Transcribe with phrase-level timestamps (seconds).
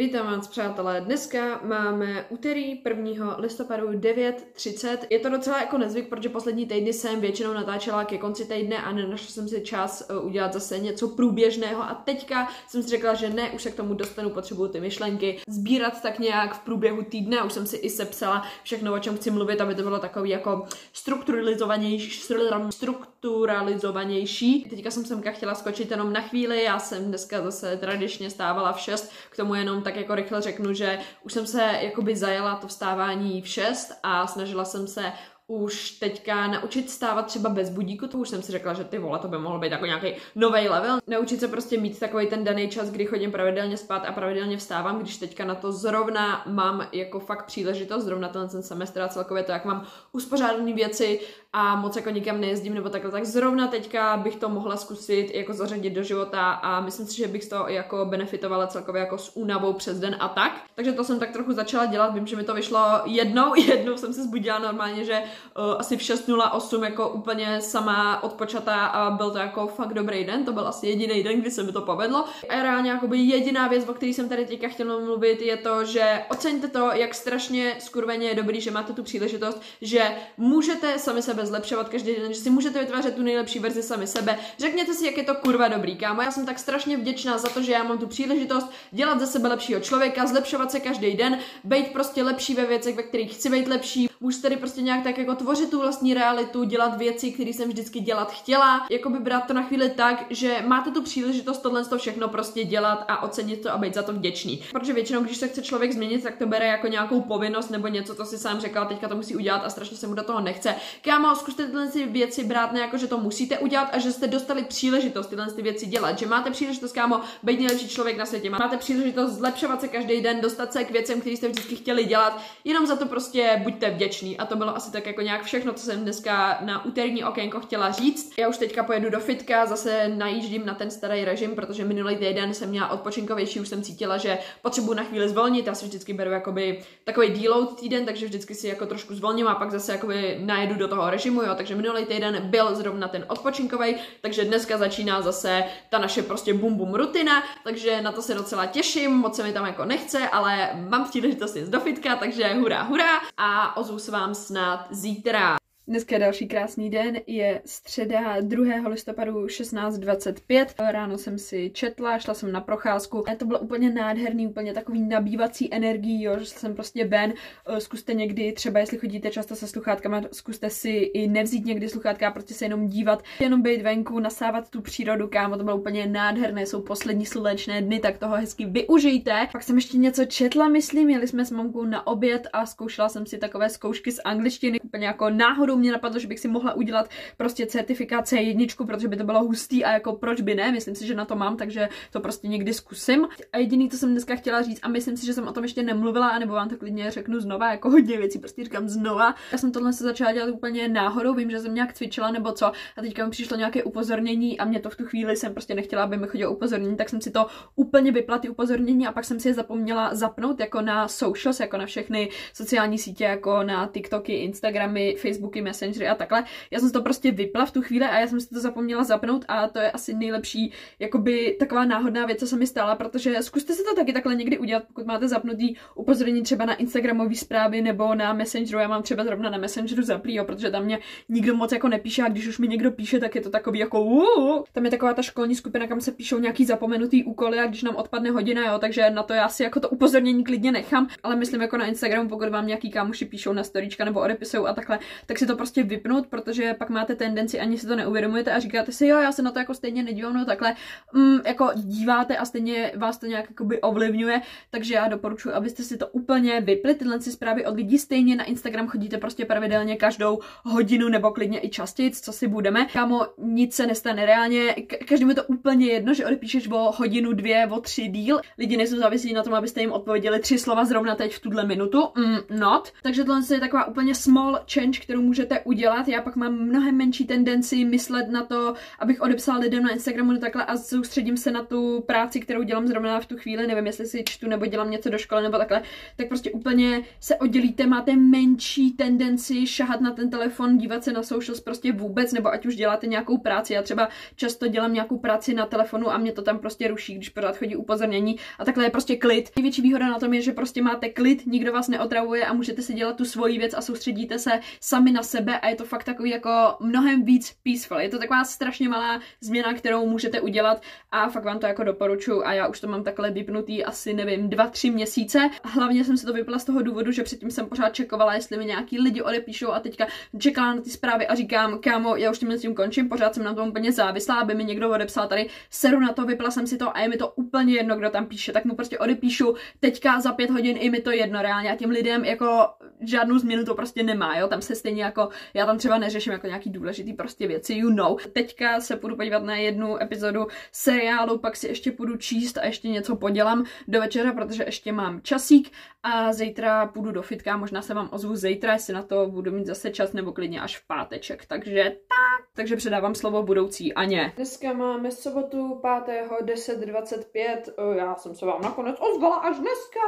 [0.00, 1.00] Vítám vás, přátelé.
[1.00, 3.36] Dneska máme úterý 1.
[3.38, 4.98] listopadu 9.30.
[5.10, 8.92] Je to docela jako nezvyk, protože poslední týdny jsem většinou natáčela ke konci týdne a
[8.92, 13.30] nenašla jsem si čas eh, udělat zase něco průběžného a teďka jsem si řekla, že
[13.30, 17.42] ne, už se k tomu dostanu, potřebuju ty myšlenky sbírat tak nějak v průběhu týdne.
[17.42, 20.66] Už jsem si i sepsala všechno, o čem chci mluvit, aby to bylo takový jako
[20.92, 22.22] strukturalizovanější,
[22.70, 24.66] strukturalizovanější.
[24.70, 28.80] Teďka jsem semka chtěla skočit jenom na chvíli, já jsem dneska zase tradičně stávala v
[28.80, 32.66] 6, k tomu jenom tak jako rychle řeknu, že už jsem se jakoby zajela to
[32.66, 35.12] vstávání v 6 a snažila jsem se
[35.50, 39.18] už teďka naučit stávat třeba bez budíku, to už jsem si řekla, že ty vole,
[39.18, 40.98] to by mohlo být jako nějaký nový level.
[41.06, 44.98] Naučit se prostě mít takový ten daný čas, kdy chodím pravidelně spát a pravidelně vstávám,
[44.98, 49.42] když teďka na to zrovna mám jako fakt příležitost, zrovna ten, ten semestr a celkově
[49.42, 51.20] to, jak mám uspořádané věci
[51.52, 55.52] a moc jako nikam nejezdím nebo takhle, tak zrovna teďka bych to mohla zkusit jako
[55.52, 59.36] zařadit do života a myslím si, že bych z toho jako benefitovala celkově jako s
[59.36, 60.52] únavou přes den a tak.
[60.74, 64.12] Takže to jsem tak trochu začala dělat, vím, že mi to vyšlo jednou, jednou jsem
[64.12, 69.38] se zbudila normálně, že uh, asi v 6.08 jako úplně sama odpočatá a byl to
[69.38, 72.24] jako fakt dobrý den, to byl asi jediný den, kdy se mi to povedlo.
[72.48, 76.22] A reálně jakoby jediná věc, o které jsem tady teďka chtěla mluvit, je to, že
[76.30, 81.39] oceňte to, jak strašně skurveně je dobrý, že máte tu příležitost, že můžete sami sebe
[81.46, 84.38] zlepšovat každý den, že si můžete vytvářet tu nejlepší verzi sami sebe.
[84.58, 86.22] Řekněte si, jak je to kurva dobrý, kámo.
[86.22, 89.48] Já jsem tak strašně vděčná za to, že já mám tu příležitost dělat ze sebe
[89.48, 93.68] lepšího člověka, zlepšovat se každý den, být prostě lepší ve věcech, ve kterých chci být
[93.68, 97.68] lepší, už tedy prostě nějak tak jako tvořit tu vlastní realitu, dělat věci, které jsem
[97.68, 101.84] vždycky dělat chtěla, jako by brát to na chvíli tak, že máte tu příležitost tohle
[101.84, 104.62] to všechno prostě dělat a ocenit to a být za to vděčný.
[104.72, 108.14] Protože většinou, když se chce člověk změnit, tak to bere jako nějakou povinnost nebo něco,
[108.14, 110.74] co si sám řekl, teďka to musí udělat a strašně se mu do toho nechce.
[111.02, 114.26] Kámo, zkuste tyhle ty věci brát ne jako, že to musíte udělat a že jste
[114.26, 116.18] dostali příležitost tyhle ty věci dělat.
[116.18, 118.50] Že máte příležitost, kámo, být nejlepší člověk na světě.
[118.50, 122.40] Máte příležitost zlepšovat se každý den, dostat se k věcem, které jste vždycky chtěli dělat.
[122.64, 124.38] Jenom za to prostě buďte vděční.
[124.38, 127.90] A to bylo asi tak jako nějak všechno, co jsem dneska na úterní okénko chtěla
[127.90, 128.32] říct.
[128.38, 132.54] Já už teďka pojedu do fitka, zase najíždím na ten starý režim, protože minulý týden
[132.54, 135.66] jsem měla odpočinkovější, už jsem cítila, že potřebuji na chvíli zvolnit.
[135.66, 139.54] Já si vždycky beru jakoby takový deload týden, takže vždycky si jako trošku zvolním a
[139.54, 141.54] pak zase jakoby najedu do toho režimu, jo.
[141.56, 146.74] Takže minulý týden byl zrovna ten odpočinkový, takže dneska začíná zase ta naše prostě bum
[146.74, 150.70] bum rutina, takže na to se docela těším, moc se mi tam jako nechce, ale
[150.88, 155.56] mám příležitost jít do fitka, takže hurá, hurá a ozvu se vám snad zítra.
[155.90, 158.88] Dneska je další krásný den, je středa 2.
[158.88, 160.90] listopadu 16.25.
[160.90, 163.24] Ráno jsem si četla, šla jsem na procházku.
[163.38, 167.32] To bylo úplně nádherný, úplně takový nabývací energií, jo, že jsem prostě ven.
[167.66, 172.30] Eh, zkuste někdy, třeba jestli chodíte často se sluchátkama, zkuste si i nevzít někdy sluchátka,
[172.30, 176.66] prostě se jenom dívat, jenom být venku, nasávat tu přírodu, kámo, to bylo úplně nádherné,
[176.66, 179.48] jsou poslední slunečné dny, tak toho hezky využijte.
[179.52, 183.26] Pak jsem ještě něco četla, myslím, jeli jsme s mamkou na oběd a zkoušela jsem
[183.26, 187.10] si takové zkoušky z angličtiny, úplně jako náhodou mě napadlo, že bych si mohla udělat
[187.36, 191.06] prostě certifikát C1, protože by to bylo hustý a jako proč by ne, myslím si,
[191.06, 193.28] že na to mám, takže to prostě někdy zkusím.
[193.52, 195.82] A jediný, co jsem dneska chtěla říct, a myslím si, že jsem o tom ještě
[195.82, 199.34] nemluvila, nebo vám to klidně řeknu znova, jako hodně věcí, prostě říkám znova.
[199.52, 202.66] Já jsem tohle se začala dělat úplně náhodou, vím, že jsem nějak cvičila nebo co,
[202.66, 206.02] a teďka mi přišlo nějaké upozornění a mě to v tu chvíli jsem prostě nechtěla,
[206.02, 207.46] aby mi chodilo upozornění, tak jsem si to
[207.76, 211.76] úplně vypla ty upozornění a pak jsem si je zapomněla zapnout jako na socials, jako
[211.76, 216.44] na všechny sociální sítě, jako na TikToky, Instagramy, Facebooky, Messengery a takhle.
[216.70, 219.04] Já jsem si to prostě vypla v tu chvíli a já jsem si to zapomněla
[219.04, 223.42] zapnout a to je asi nejlepší, jakoby taková náhodná věc, co se mi stala, protože
[223.42, 227.82] zkuste si to taky takhle někdy udělat, pokud máte zapnutý upozornění třeba na Instagramové zprávy
[227.82, 228.78] nebo na Messengeru.
[228.78, 230.98] Já mám třeba zrovna na Messengeru zaplý, jo, protože tam mě
[231.28, 234.04] nikdo moc jako nepíše a když už mi někdo píše, tak je to takový jako
[234.04, 237.82] uh, Tam je taková ta školní skupina, kam se píšou nějaký zapomenutý úkoly a když
[237.82, 241.36] nám odpadne hodina, jo, takže na to já si jako to upozornění klidně nechám, ale
[241.36, 244.98] myslím jako na Instagramu, pokud vám nějaký kámoši píšou na storíčka nebo odepisují a takhle,
[245.26, 248.92] tak si to prostě vypnout, protože pak máte tendenci, ani si to neuvědomujete a říkáte
[248.92, 250.74] si, jo, já se na to jako stejně nedívám, no takhle,
[251.12, 255.96] mm, jako díváte a stejně vás to nějak jakoby ovlivňuje, takže já doporučuji, abyste si
[255.96, 260.38] to úplně vypli, tyhle si zprávy od lidí stejně na Instagram chodíte prostě pravidelně každou
[260.64, 262.86] hodinu nebo klidně i častěji, co si budeme.
[262.92, 264.74] Kámo, nic se nestane reálně,
[265.08, 268.40] každému je to úplně jedno, že odepíšeš o hodinu, dvě, o tři díl.
[268.58, 272.08] Lidi nejsou závislí na tom, abyste jim odpověděli tři slova zrovna teď v tuhle minutu.
[272.16, 272.92] Mm, not.
[273.02, 276.08] Takže tohle je taková úplně small change, kterou může můžete udělat.
[276.08, 280.64] Já pak mám mnohem menší tendenci myslet na to, abych odepsala lidem na Instagramu takhle
[280.64, 284.24] a soustředím se na tu práci, kterou dělám zrovna v tu chvíli, nevím, jestli si
[284.24, 285.82] čtu nebo dělám něco do školy nebo takhle,
[286.16, 291.22] tak prostě úplně se oddělíte, máte menší tendenci šahat na ten telefon, dívat se na
[291.22, 293.72] socials prostě vůbec, nebo ať už děláte nějakou práci.
[293.72, 297.28] Já třeba často dělám nějakou práci na telefonu a mě to tam prostě ruší, když
[297.28, 299.50] pořád chodí upozornění a takhle je prostě klid.
[299.56, 302.94] Největší výhoda na tom je, že prostě máte klid, nikdo vás neotravuje a můžete si
[302.94, 306.30] dělat tu svoji věc a soustředíte se sami na sebe a je to fakt takový
[306.30, 307.98] jako mnohem víc peaceful.
[307.98, 312.42] Je to taková strašně malá změna, kterou můžete udělat a fakt vám to jako doporučuji
[312.44, 315.50] a já už to mám takhle vypnutý asi nevím, dva, tři měsíce.
[315.64, 318.64] Hlavně jsem si to vypla z toho důvodu, že předtím jsem pořád čekovala, jestli mi
[318.64, 320.06] nějaký lidi odepíšou a teďka
[320.38, 323.54] čekala na ty zprávy a říkám, kámo, já už tím tím končím, pořád jsem na
[323.54, 326.96] tom úplně závislá, aby mi někdo odepsal tady, seru na to, vypla jsem si to
[326.96, 330.32] a je mi to úplně jedno, kdo tam píše, tak mu prostě odepíšu, teďka za
[330.32, 332.68] pět hodin i mi to jedno reálně a těm lidem jako
[333.00, 335.19] žádnou změnu to prostě nemá, jo, tam se stejně jako,
[335.54, 338.18] já tam třeba neřeším jako nějaký důležitý prostě věci, you know.
[338.32, 342.88] Teďka se půjdu podívat na jednu epizodu seriálu, pak si ještě půjdu číst a ještě
[342.88, 345.72] něco podělám do večera, protože ještě mám časík
[346.02, 349.66] a zítra půjdu do fitka, možná se vám ozvu zítra, jestli na to budu mít
[349.66, 352.46] zase čas nebo klidně až v páteček, takže tak.
[352.54, 354.32] Takže předávám slovo budoucí Aně.
[354.36, 360.00] Dneska máme sobotu 5.10.25, já jsem se vám nakonec ozvala až dneska,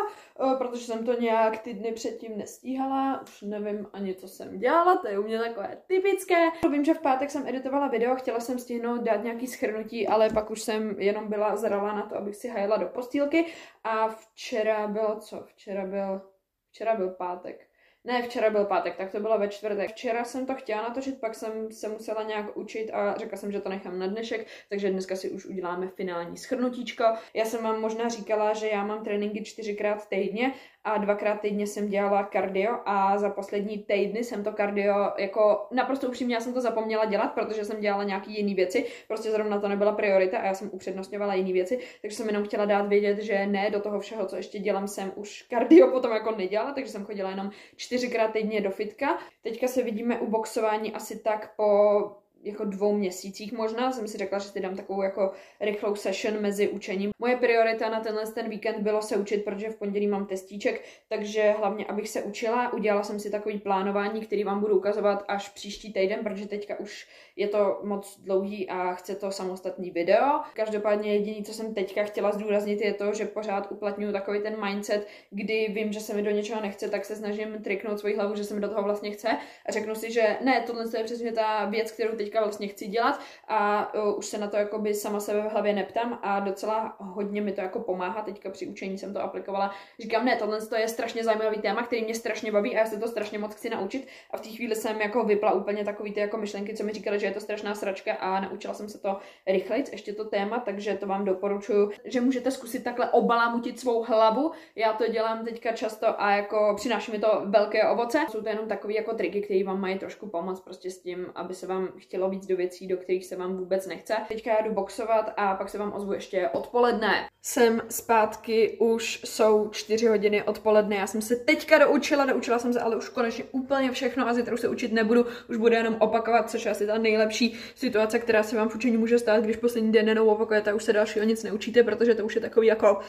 [0.59, 5.09] protože jsem to nějak ty dny předtím nestíhala, už nevím ani co jsem dělala, to
[5.09, 6.49] je u mě takové typické.
[6.71, 10.51] Vím, že v pátek jsem editovala video, chtěla jsem stihnout dát nějaký schrnutí, ale pak
[10.51, 13.47] už jsem jenom byla zralá na to, abych si hajela do postýlky
[13.85, 15.43] a včera bylo co?
[15.47, 16.23] Včera byl,
[16.71, 17.67] včera byl pátek.
[18.05, 19.91] Ne, včera byl pátek, tak to bylo ve čtvrtek.
[19.91, 23.61] Včera jsem to chtěla natočit, pak jsem se musela nějak učit a řekla jsem, že
[23.61, 27.05] to nechám na dnešek, takže dneska si už uděláme finální schrnutíčko.
[27.35, 30.53] Já jsem vám možná říkala, že já mám tréninky čtyřikrát týdně
[30.85, 36.09] a dvakrát týdně jsem dělala kardio a za poslední týdny jsem to kardio jako naprosto
[36.09, 39.69] upřímně já jsem to zapomněla dělat, protože jsem dělala nějaký jiný věci, prostě zrovna to
[39.69, 43.47] nebyla priorita a já jsem upřednostňovala jiné věci, takže jsem jenom chtěla dát vědět, že
[43.47, 47.05] ne, do toho všeho, co ještě dělám, jsem už kardio potom jako nedělala, takže jsem
[47.05, 49.19] chodila jenom čtyřikrát týdně do fitka.
[49.43, 54.39] Teďka se vidíme u boxování asi tak po jako dvou měsících možná, jsem si řekla,
[54.39, 57.11] že si dám takovou jako rychlou session mezi učením.
[57.19, 61.55] Moje priorita na tenhle ten víkend bylo se učit, protože v pondělí mám testíček, takže
[61.59, 65.93] hlavně abych se učila, udělala jsem si takový plánování, který vám budu ukazovat až příští
[65.93, 70.41] týden, protože teďka už je to moc dlouhý a chce to samostatný video.
[70.55, 75.07] Každopádně jediný, co jsem teďka chtěla zdůraznit, je to, že pořád uplatňuji takový ten mindset,
[75.31, 78.45] kdy vím, že se mi do něčeho nechce, tak se snažím triknout svoji hlavu, že
[78.45, 79.29] se mi do toho vlastně chce
[79.67, 83.21] a řeknu si, že ne, tohle je přesně ta věc, kterou teďka vlastně chci dělat
[83.49, 87.41] a uh, už se na to jakoby sama sebe v hlavě neptám a docela hodně
[87.41, 88.23] mi to jako pomáhá.
[88.23, 89.71] Teďka při učení jsem to aplikovala.
[90.01, 93.09] Říkám, ne, tohle je strašně zajímavý téma, který mě strašně baví a já se to
[93.09, 96.37] strašně moc chci naučit a v té chvíli jsem jako vypla úplně takový ty jako
[96.37, 99.85] myšlenky, co mi říkali, že je to strašná sračka a naučila jsem se to rychleji,
[99.93, 104.53] ještě to téma, takže to vám doporučuju, že můžete zkusit takhle obalamutit svou hlavu.
[104.77, 108.19] Já to dělám teďka často a jako přináší mi to velké ovoce.
[108.31, 111.55] Jsou to jenom takové jako triky, které vám mají trošku pomoct prostě s tím, aby
[111.55, 114.15] se vám chtělo víc do věcí, do kterých se vám vůbec nechce.
[114.29, 117.29] Teďka já jdu boxovat a pak se vám ozvu ještě odpoledne.
[117.43, 120.97] Jsem zpátky, už jsou 4 hodiny odpoledne.
[120.97, 124.55] Já jsem se teďka doučila, doučila jsem se ale už konečně úplně všechno a zítra
[124.55, 128.43] už se učit nebudu, už budu jenom opakovat, což je asi ta nejlepší situace, která
[128.43, 131.43] se vám v učení může stát, když poslední den jenom opakujete, už se dalšího nic
[131.43, 133.01] neučíte, protože to už je takový jako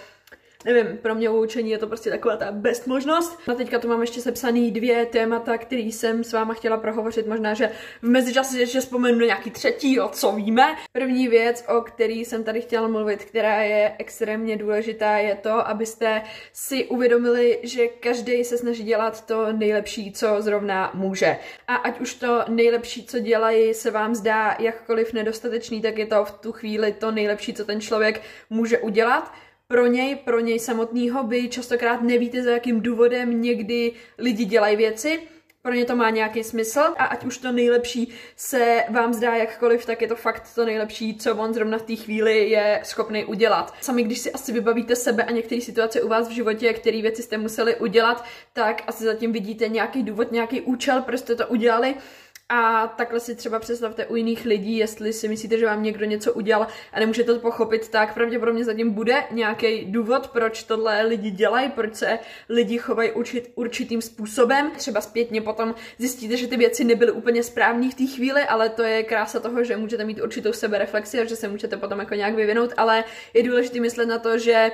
[0.65, 3.39] nevím, pro mě učení je to prostě taková ta best možnost.
[3.51, 7.27] A teďka tu mám ještě sepsaný dvě témata, který jsem s váma chtěla prohovořit.
[7.27, 7.69] Možná, že
[8.01, 10.75] v mezičase ještě vzpomenu nějaký třetí, o co víme.
[10.91, 16.21] První věc, o který jsem tady chtěla mluvit, která je extrémně důležitá, je to, abyste
[16.53, 21.37] si uvědomili, že každý se snaží dělat to nejlepší, co zrovna může.
[21.67, 26.25] A ať už to nejlepší, co dělají, se vám zdá jakkoliv nedostatečný, tak je to
[26.25, 29.33] v tu chvíli to nejlepší, co ten člověk může udělat
[29.67, 35.19] pro něj, pro něj samotného, vy častokrát nevíte, za jakým důvodem někdy lidi dělají věci,
[35.63, 39.85] pro ně to má nějaký smysl a ať už to nejlepší se vám zdá jakkoliv,
[39.85, 43.73] tak je to fakt to nejlepší, co on zrovna v té chvíli je schopný udělat.
[43.81, 47.23] Sami, když si asi vybavíte sebe a některé situace u vás v životě, které věci
[47.23, 51.95] jste museli udělat, tak asi zatím vidíte nějaký důvod, nějaký účel, proč jste to udělali
[52.53, 56.33] a takhle si třeba představte u jiných lidí, jestli si myslíte, že vám někdo něco
[56.33, 61.69] udělal a nemůžete to pochopit, tak pravděpodobně zatím bude nějaký důvod, proč tohle lidi dělají,
[61.69, 62.19] proč se
[62.49, 64.71] lidi chovají určit, určitým způsobem.
[64.71, 68.83] Třeba zpětně potom zjistíte, že ty věci nebyly úplně správné v té chvíli, ale to
[68.83, 72.35] je krása toho, že můžete mít určitou sebereflexi a že se můžete potom jako nějak
[72.35, 74.71] vyvinout, ale je důležité myslet na to, že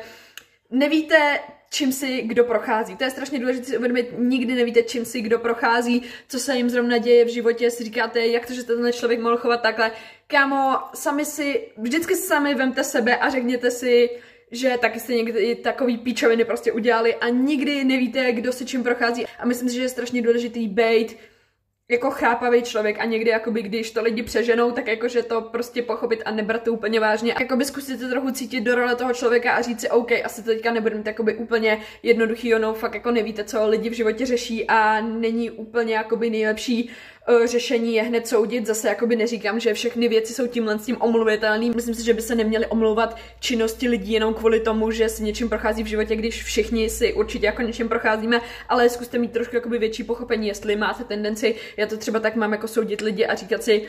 [0.72, 1.40] nevíte,
[1.70, 2.96] čím si kdo prochází.
[2.96, 6.70] To je strašně důležité si uvědomit, nikdy nevíte, čím si kdo prochází, co se jim
[6.70, 9.92] zrovna děje v životě, si říkáte, jak to, že tenhle člověk mohl chovat takhle.
[10.28, 14.10] Kámo, sami si, vždycky sami vemte sebe a řekněte si,
[14.52, 19.26] že taky jste někdy takový píčoviny prostě udělali a nikdy nevíte, kdo si čím prochází.
[19.40, 21.18] A myslím si, že je strašně důležitý být
[21.92, 26.22] jako chápavý člověk a někdy jakoby, když to lidi přeženou, tak jakože to prostě pochopit
[26.26, 27.36] a nebrat to úplně vážně.
[27.40, 30.50] Jakoby zkusit se trochu cítit do role toho člověka a říct si, OK, asi to
[30.50, 35.02] teďka nebudeme jakoby úplně jednoduchý, ono fakt jako nevíte, co lidi v životě řeší a
[35.02, 36.90] není úplně jakoby nejlepší
[37.46, 38.66] řešení je hned soudit.
[38.66, 41.70] Zase jakoby neříkám, že všechny věci jsou tímhle s tím omluvitelný.
[41.70, 45.50] Myslím si, že by se neměly omlouvat činnosti lidí jenom kvůli tomu, že si něčím
[45.50, 49.78] prochází v životě, když všichni si určitě jako něčím procházíme, ale zkuste mít trošku jakoby
[49.78, 53.64] větší pochopení, jestli máte tendenci, já to třeba tak mám jako soudit lidi a říkat
[53.64, 53.88] si,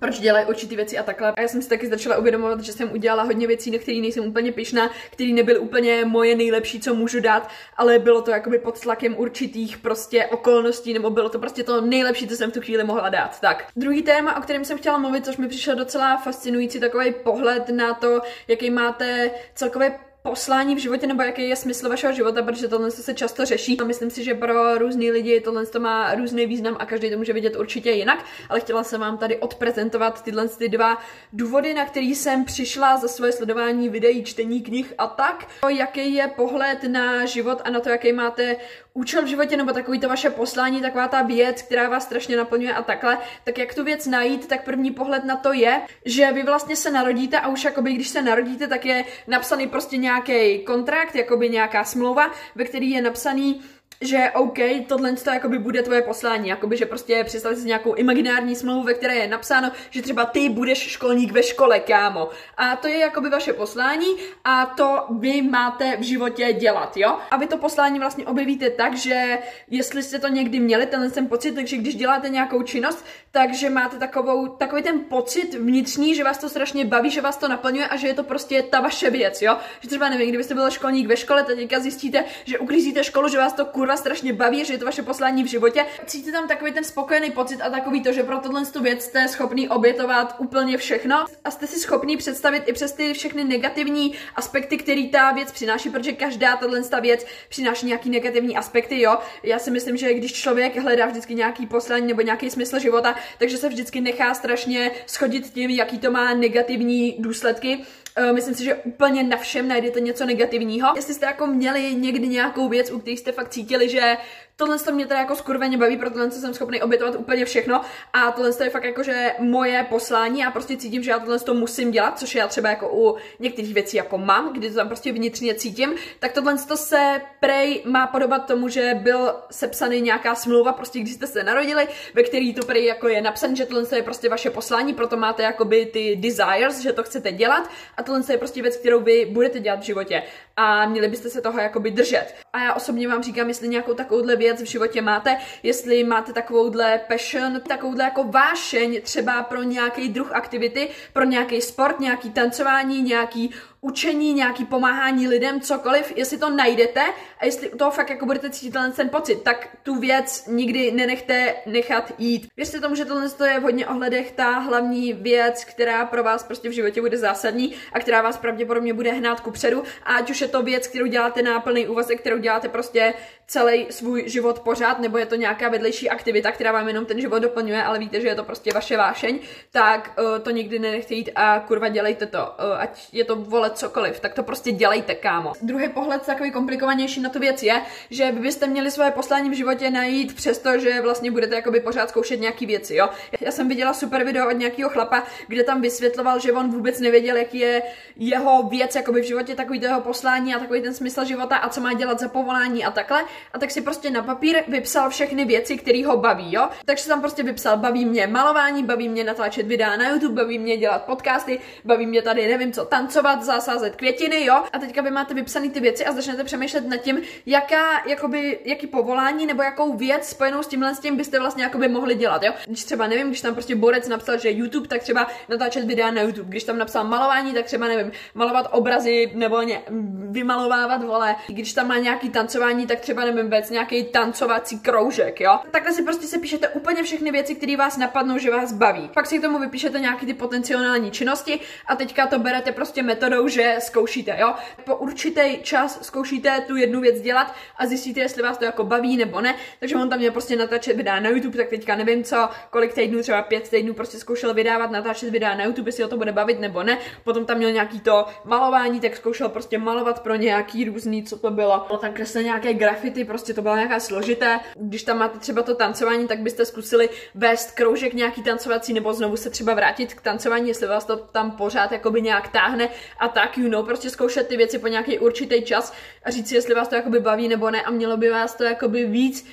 [0.00, 1.32] proč dělají určitý věci a takhle.
[1.36, 4.26] A já jsem si taky začala uvědomovat, že jsem udělala hodně věcí, na které nejsem
[4.26, 8.80] úplně pišná, které nebyly úplně moje nejlepší, co můžu dát, ale bylo to jakoby pod
[8.80, 12.84] tlakem určitých prostě okolností, nebo bylo to prostě to nejlepší, co jsem v tu chvíli
[12.84, 13.40] mohla dát.
[13.40, 17.68] Tak, druhý téma, o kterém jsem chtěla mluvit, což mi přišel docela fascinující, takový pohled
[17.68, 22.68] na to, jaký máte celkově poslání v životě nebo jaký je smysl vašeho života, protože
[22.68, 23.80] tohle se často řeší.
[23.80, 27.18] A myslím si, že pro různý lidi tohle to má různý význam a každý to
[27.18, 30.98] může vidět určitě jinak, ale chtěla jsem vám tady odprezentovat tyhle ty dva
[31.32, 35.46] důvody, na který jsem přišla za svoje sledování videí, čtení knih a tak.
[35.68, 38.56] Jaký je pohled na život a na to, jaký máte
[38.94, 42.74] účel v životě nebo takový to vaše poslání, taková ta věc, která vás strašně naplňuje
[42.74, 46.42] a takhle, tak jak tu věc najít, tak první pohled na to je, že vy
[46.42, 51.14] vlastně se narodíte a už jakoby když se narodíte, tak je napsaný prostě nějaký kontrakt,
[51.14, 53.62] jakoby nějaká smlouva, ve který je napsaný,
[54.04, 58.56] že OK, tohle to jakoby bude tvoje poslání, jakoby, že prostě představit si nějakou imaginární
[58.56, 62.28] smlouvu, ve které je napsáno, že třeba ty budeš školník ve škole, kámo.
[62.56, 64.06] A to je jakoby vaše poslání
[64.44, 67.18] a to vy máte v životě dělat, jo?
[67.30, 69.38] A vy to poslání vlastně objevíte tak, že
[69.70, 73.98] jestli jste to někdy měli, tenhle ten pocit, takže když děláte nějakou činnost, takže máte
[73.98, 77.96] takovou, takový ten pocit vnitřní, že vás to strašně baví, že vás to naplňuje a
[77.96, 79.56] že je to prostě ta vaše věc, jo?
[79.80, 83.52] Že třeba nevím, kdybyste byl školník ve škole, teďka zjistíte, že uklízíte školu, že vás
[83.52, 85.86] to kurva strašně baví, že je to vaše poslání v životě.
[86.06, 89.28] Cítíte tam takový ten spokojený pocit a takový to, že pro tohle tu věc jste
[89.28, 94.76] schopný obětovat úplně všechno a jste si schopný představit i přes ty všechny negativní aspekty,
[94.76, 99.18] který ta věc přináší, protože každá tahle věc přináší nějaký negativní aspekty, jo.
[99.42, 103.58] Já si myslím, že když člověk hledá vždycky nějaký poslání nebo nějaký smysl života, takže
[103.58, 107.84] se vždycky nechá strašně schodit tím, jaký to má negativní důsledky
[108.32, 110.92] myslím si, že úplně na všem najdete něco negativního.
[110.96, 114.16] Jestli jste jako měli někdy nějakou věc, u které jste fakt cítili, že
[114.56, 117.80] tohle to mě teda jako skurveně baví, protože jsem schopný obětovat úplně všechno
[118.12, 121.54] a tohle je fakt jako, že moje poslání a prostě cítím, že já tohle to
[121.54, 125.12] musím dělat, což já třeba jako u některých věcí jako mám, kdy to tam prostě
[125.12, 130.72] vnitřně cítím, tak tohle to se prej má podobat tomu, že byl sepsaný nějaká smlouva,
[130.72, 134.02] prostě když jste se narodili, ve který to prej jako je napsané, že tohle je
[134.02, 138.38] prostě vaše poslání, proto máte jakoby ty desires, že to chcete dělat a tohle je
[138.38, 140.22] prostě věc, kterou vy budete dělat v životě
[140.56, 142.34] a měli byste se toho jakoby držet.
[142.52, 147.00] A já osobně vám říkám, jestli nějakou takovouhle věc v životě máte, jestli máte takovouhle
[147.08, 153.50] passion, takovouhle jako vášeň třeba pro nějaký druh aktivity, pro nějaký sport, nějaký tancování, nějaký
[153.84, 157.00] učení, nějaký pomáhání lidem, cokoliv, jestli to najdete
[157.38, 161.54] a jestli u toho fakt jako budete cítit ten pocit, tak tu věc nikdy nenechte
[161.66, 162.48] nechat jít.
[162.56, 166.68] Věřte tomu, že tohle je v hodně ohledech ta hlavní věc, která pro vás prostě
[166.68, 169.82] v životě bude zásadní a která vás pravděpodobně bude hnát ku předu.
[170.04, 173.14] Ať už je to věc, kterou děláte na plný úvazek, kterou děláte prostě
[173.46, 177.38] celý svůj život pořád, nebo je to nějaká vedlejší aktivita, která vám jenom ten život
[177.38, 179.38] doplňuje, ale víte, že je to prostě vaše vášeň,
[179.70, 182.38] tak uh, to nikdy nenechte jít a kurva dělejte to.
[182.38, 185.52] Uh, ať je to volet cokoliv, tak to prostě dělejte, kámo.
[185.62, 189.52] Druhý pohled takový komplikovanější na tu věc je, že vy byste měli svoje poslání v
[189.52, 193.08] životě najít přesto, že vlastně budete jakoby pořád zkoušet nějaký věci, jo.
[193.40, 197.36] Já jsem viděla super video od nějakého chlapa, kde tam vysvětloval, že on vůbec nevěděl,
[197.36, 197.82] jaký je
[198.16, 201.68] jeho věc jakoby v životě, takový to jeho poslání a takový ten smysl života a
[201.68, 203.24] co má dělat za povolání a takhle.
[203.52, 206.68] A tak si prostě na papír vypsal všechny věci, které ho baví, jo.
[206.84, 210.76] Takže tam prostě vypsal, baví mě malování, baví mě natáčet videa na YouTube, baví mě
[210.76, 215.10] dělat podcasty, baví mě tady nevím co, tancovat, zásaz sázet květiny, jo, a teďka vy
[215.10, 219.96] máte vypsané ty věci a začnete přemýšlet nad tím, jaká, jakoby, jaký povolání nebo jakou
[219.96, 222.52] věc spojenou s tímhle s tím byste vlastně jakoby mohli dělat, jo.
[222.66, 226.22] Když třeba nevím, když tam prostě borec napsal, že YouTube, tak třeba natáčet videa na
[226.22, 226.48] YouTube.
[226.48, 229.82] Když tam napsal malování, tak třeba nevím, malovat obrazy nebo ně,
[230.30, 231.36] vymalovávat, vole.
[231.48, 235.58] Když tam má nějaký tancování, tak třeba nevím, vůbec nějaký tancovací kroužek, jo.
[235.70, 239.10] Takhle si prostě se píšete úplně všechny věci, které vás napadnou, že vás baví.
[239.14, 243.48] Pak si k tomu vypíšete nějaký ty potenciální činnosti a teďka to berete prostě metodou,
[243.60, 244.54] jakože zkoušíte, jo.
[244.84, 249.16] Po určitý čas zkoušíte tu jednu věc dělat a zjistíte, jestli vás to jako baví
[249.16, 249.54] nebo ne.
[249.80, 253.22] Takže on tam měl prostě natáčet videa na YouTube, tak teďka nevím co, kolik týdnů,
[253.22, 256.60] třeba pět týdnů prostě zkoušel vydávat, natáčet videa na YouTube, jestli ho to bude bavit
[256.60, 256.98] nebo ne.
[257.24, 261.50] Potom tam měl nějaký to malování, tak zkoušel prostě malovat pro nějaký různý, co to
[261.50, 261.84] bylo.
[261.86, 264.60] Bylo tam kresle nějaké grafity, prostě to bylo nějaká složité.
[264.74, 269.36] Když tam máte třeba to tancování, tak byste zkusili vést kroužek nějaký tancovací nebo znovu
[269.36, 273.58] se třeba vrátit k tancování, jestli vás to tam pořád jakoby nějak táhne a tak,
[273.58, 275.92] you know, prostě zkoušet ty věci po nějaký určitý čas
[276.24, 278.64] a říct si, jestli vás to jakoby baví nebo ne a mělo by vás to
[278.64, 279.46] jakoby víc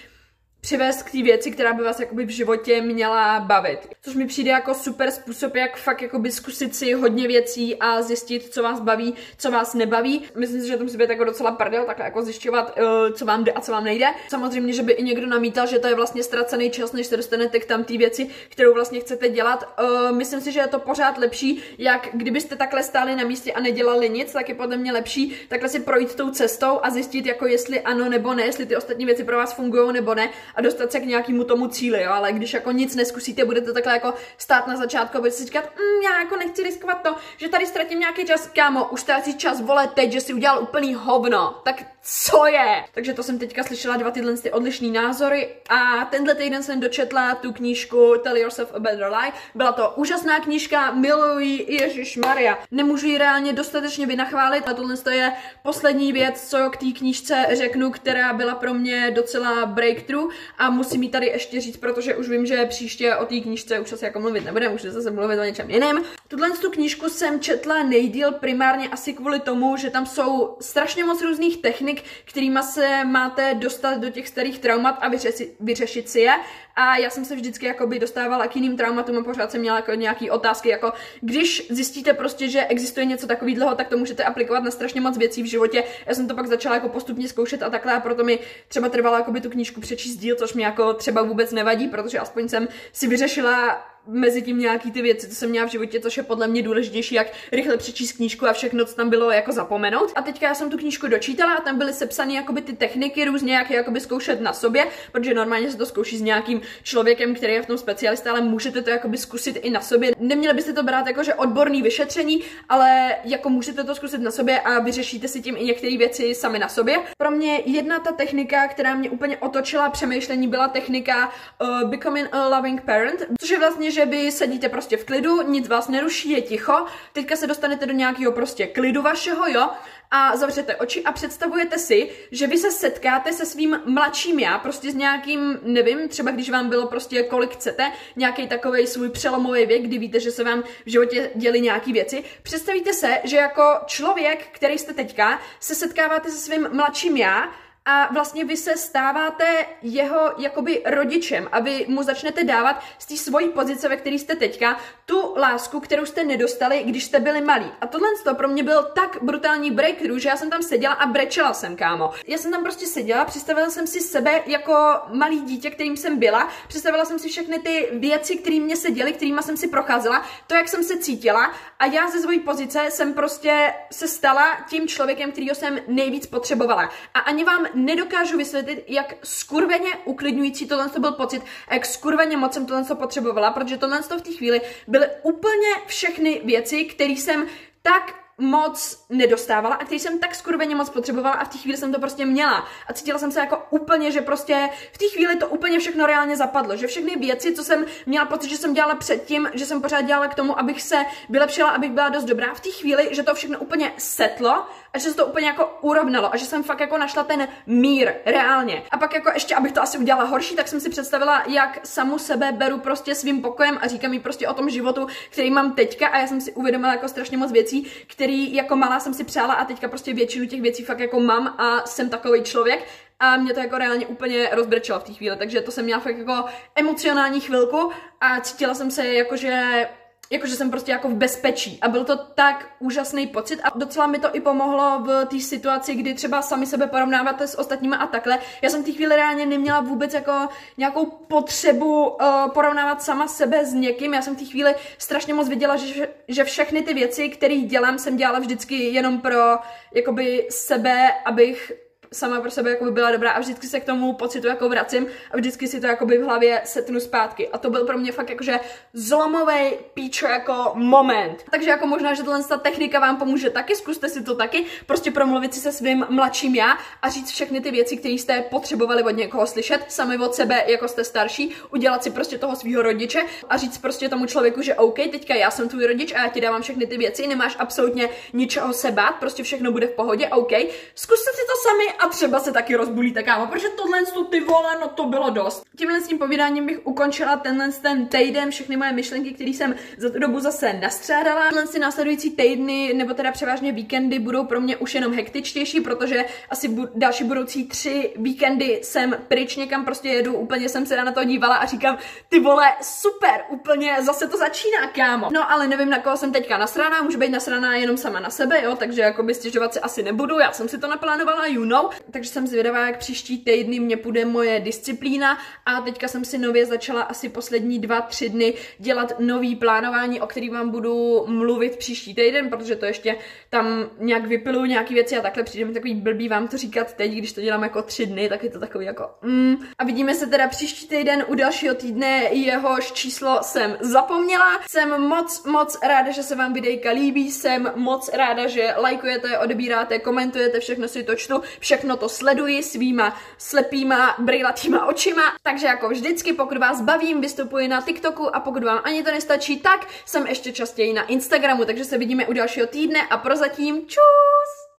[0.61, 3.79] přivést k té věci, která by vás jakoby v životě měla bavit.
[4.01, 8.53] Což mi přijde jako super způsob, jak fakt jakoby zkusit si hodně věcí a zjistit,
[8.53, 10.21] co vás baví, co vás nebaví.
[10.35, 13.43] Myslím si, že to musí být jako docela prdel, takhle jako zjišťovat, uh, co vám
[13.43, 14.05] jde a co vám nejde.
[14.29, 17.59] Samozřejmě, že by i někdo namítal, že to je vlastně ztracený čas, než se dostanete
[17.59, 19.73] k tam té věci, kterou vlastně chcete dělat.
[19.83, 23.59] Uh, myslím si, že je to pořád lepší, jak kdybyste takhle stáli na místě a
[23.59, 27.47] nedělali nic, tak je podle mě lepší takhle si projít tou cestou a zjistit, jako
[27.47, 30.91] jestli ano nebo ne, jestli ty ostatní věci pro vás fungují nebo ne a dostat
[30.91, 32.11] se k nějakému tomu cíli, jo?
[32.11, 35.63] ale když jako nic neskusíte, budete takhle jako stát na začátku a budete si říkat,
[35.63, 39.61] mm, já jako nechci riskovat to, že tady ztratím nějaký čas, kámo, už ztrácí čas,
[39.61, 42.83] vole, teď, že si udělal úplný hovno, tak co je?
[42.93, 47.35] Takže to jsem teďka slyšela dva tyhle ty odlišné názory a tenhle týden jsem dočetla
[47.35, 49.31] tu knížku Tell Yourself a Better Lie.
[49.55, 52.57] Byla to úžasná knížka, miluji Ježíš Maria.
[52.71, 57.91] Nemůžu ji reálně dostatečně vynachválit a tohle je poslední věc, co k té knížce řeknu,
[57.91, 62.45] která byla pro mě docela breakthrough a musím ji tady ještě říct, protože už vím,
[62.45, 65.69] že příště o té knížce už asi jako mluvit nebudeme, už zase mluvit o něčem
[65.69, 66.03] jiném.
[66.27, 71.21] Tuhle tu knížku jsem četla nejdíl primárně asi kvůli tomu, že tam jsou strašně moc
[71.21, 71.90] různých technik,
[72.25, 76.33] kterými se máte dostat do těch starých traumat a vyřešit, vyřešit si je.
[76.75, 79.93] A já jsem se vždycky jakoby dostávala k jiným traumatům a pořád jsem měla jako
[79.93, 84.71] nějaký otázky, jako když zjistíte prostě, že existuje něco takového, tak to můžete aplikovat na
[84.71, 85.83] strašně moc věcí v životě.
[86.05, 89.17] Já jsem to pak začala jako postupně zkoušet a takhle a proto mi třeba trvalo
[89.17, 93.07] jakoby tu knížku přečíst díl, což mi jako třeba vůbec nevadí, protože aspoň jsem si
[93.07, 96.63] vyřešila mezi tím nějaký ty věci, co jsem měla v životě, což je podle mě
[96.63, 100.11] důležitější, jak rychle přečíst knížku a všechno, co tam bylo, jako zapomenout.
[100.15, 103.53] A teďka já jsem tu knížku dočítala a tam byly sepsané jakoby ty techniky různě,
[103.53, 107.53] jak je jakoby zkoušet na sobě, protože normálně se to zkouší s nějakým člověkem, který
[107.53, 110.11] je v tom specialista, ale můžete to jakoby zkusit i na sobě.
[110.19, 114.59] Neměli byste to brát jako, že odborný vyšetření, ale jako můžete to zkusit na sobě
[114.59, 116.97] a vyřešíte si tím i některé věci sami na sobě.
[117.17, 122.47] Pro mě jedna ta technika, která mě úplně otočila přemýšlení, byla technika uh, Becoming a
[122.47, 126.41] Loving Parent, což je vlastně že vy sedíte prostě v klidu, nic vás neruší, je
[126.41, 129.69] ticho, teďka se dostanete do nějakého prostě klidu vašeho, jo,
[130.11, 134.91] a zavřete oči a představujete si, že vy se setkáte se svým mladším já, prostě
[134.91, 139.81] s nějakým, nevím, třeba když vám bylo prostě kolik chcete, nějaký takový svůj přelomový věk,
[139.83, 142.23] kdy víte, že se vám v životě děly nějaké věci.
[142.43, 147.51] Představíte se, že jako člověk, který jste teďka, se setkáváte se svým mladším já
[147.85, 153.17] a vlastně vy se stáváte jeho jakoby rodičem a vy mu začnete dávat z té
[153.17, 157.71] svojí pozice, ve které jste teďka, tu lásku, kterou jste nedostali, když jste byli malí.
[157.81, 161.05] A tohle to pro mě byl tak brutální breakthrough, že já jsem tam seděla a
[161.05, 162.11] brečela jsem, kámo.
[162.27, 164.73] Já jsem tam prostě seděla, představila jsem si sebe jako
[165.13, 169.13] malý dítě, kterým jsem byla, představila jsem si všechny ty věci, které mě se děly,
[169.13, 173.13] kterými jsem si procházela, to, jak jsem se cítila a já ze své pozice jsem
[173.13, 176.89] prostě se stala tím člověkem, kterýho jsem nejvíc potřebovala.
[177.13, 182.37] A ani vám nedokážu vysvětlit, jak skurveně uklidňující tohle to byl pocit a jak skurveně
[182.37, 187.47] moc jsem tohle potřebovala, protože tohle v té chvíli byly úplně všechny věci, které jsem
[187.81, 191.93] tak moc nedostávala a který jsem tak skurveně moc potřebovala a v té chvíli jsem
[191.93, 192.67] to prostě měla.
[192.87, 196.37] A cítila jsem se jako úplně, že prostě v té chvíli to úplně všechno reálně
[196.37, 200.01] zapadlo, že všechny věci, co jsem měla pocit, že jsem dělala předtím, že jsem pořád
[200.01, 203.35] dělala k tomu, abych se vylepšila, abych byla dost dobrá, v té chvíli, že to
[203.35, 206.97] všechno úplně setlo a že se to úplně jako urovnalo a že jsem fakt jako
[206.97, 208.83] našla ten mír reálně.
[208.91, 212.19] A pak jako ještě, abych to asi udělala horší, tak jsem si představila, jak samu
[212.19, 216.07] sebe beru prostě svým pokojem a říkám mi prostě o tom životu, který mám teďka
[216.07, 217.91] a já jsem si uvědomila jako strašně moc věcí,
[218.31, 221.47] který jako malá jsem si přála a teďka prostě většinu těch věcí fakt jako mám
[221.47, 222.87] a jsem takový člověk
[223.19, 226.17] a mě to jako reálně úplně rozbrečelo v té chvíli, takže to jsem měla fakt
[226.17, 227.91] jako emocionální chvilku
[228.21, 229.87] a cítila jsem se jako, že
[230.31, 231.79] jakože jsem prostě jako v bezpečí.
[231.81, 235.95] A byl to tak úžasný pocit a docela mi to i pomohlo v té situaci,
[235.95, 238.39] kdy třeba sami sebe porovnáváte s ostatníma a takhle.
[238.61, 240.31] Já jsem v té chvíli reálně neměla vůbec jako
[240.77, 242.17] nějakou potřebu uh,
[242.53, 244.13] porovnávat sama sebe s někým.
[244.13, 247.99] Já jsem v té chvíli strašně moc viděla, že, že všechny ty věci, které dělám,
[247.99, 249.57] jsem dělala vždycky jenom pro
[249.93, 251.71] jakoby sebe, abych
[252.13, 255.07] sama pro sebe jako by byla dobrá a vždycky se k tomu pocitu jako vracím
[255.31, 257.49] a vždycky si to jako by v hlavě setnu zpátky.
[257.49, 258.59] A to byl pro mě fakt jakože
[258.93, 261.45] zlomový píčo jako moment.
[261.51, 265.11] Takže jako možná, že tohle ta technika vám pomůže taky, zkuste si to taky, prostě
[265.11, 269.11] promluvit si se svým mladším já a říct všechny ty věci, které jste potřebovali od
[269.11, 273.57] někoho slyšet, sami od sebe, jako jste starší, udělat si prostě toho svého rodiče a
[273.57, 276.61] říct prostě tomu člověku, že OK, teďka já jsem tvůj rodič a já ti dávám
[276.61, 280.51] všechny ty věci, nemáš absolutně ničeho se bát, prostě všechno bude v pohodě, OK.
[280.95, 284.87] Zkuste si to sami a třeba se taky rozbulíte, kámo, protože tohle ty vole, no
[284.87, 285.63] to bylo dost.
[285.77, 290.09] Tímhle s tím povídáním bych ukončila tenhle ten týden, všechny moje myšlenky, které jsem za
[290.09, 291.41] tu dobu zase nastřádala.
[291.41, 296.25] Tenhle si následující týdny, nebo teda převážně víkendy, budou pro mě už jenom hektičtější, protože
[296.49, 301.11] asi bu- další budoucí tři víkendy jsem pryč někam prostě jedu, úplně jsem se na
[301.11, 301.97] to dívala a říkám,
[302.29, 305.29] ty vole, super, úplně zase to začíná, kámo.
[305.33, 308.63] No ale nevím, na koho jsem teďka nasraná, můžu být nasraná jenom sama na sebe,
[308.63, 311.90] jo, takže jako by stěžovat si asi nebudu, já jsem si to naplánovala, you know,
[312.11, 316.65] takže jsem zvědavá, jak příští týdny mě půjde moje disciplína a teďka jsem si nově
[316.65, 322.15] začala asi poslední dva, tři dny dělat nový plánování, o který vám budu mluvit příští
[322.15, 323.15] týden, protože to ještě
[323.49, 327.11] tam nějak vypilu nějaký věci a takhle přijde mi takový blbý vám to říkat teď,
[327.11, 329.55] když to dělám jako tři dny, tak je to takový jako mm.
[329.77, 334.59] A vidíme se teda příští týden u dalšího týdne, jehož číslo jsem zapomněla.
[334.69, 339.99] Jsem moc, moc ráda, že se vám videjka líbí, jsem moc ráda, že lajkujete, odebíráte,
[339.99, 341.41] komentujete, všechno si to čtu,
[341.81, 345.21] všechno to sleduji svýma slepýma, brýlatýma očima.
[345.43, 349.59] Takže jako vždycky, pokud vás bavím, vystupuji na TikToku a pokud vám ani to nestačí,
[349.59, 354.61] tak jsem ještě častěji na Instagramu, takže se vidíme u dalšího týdne a prozatím čus!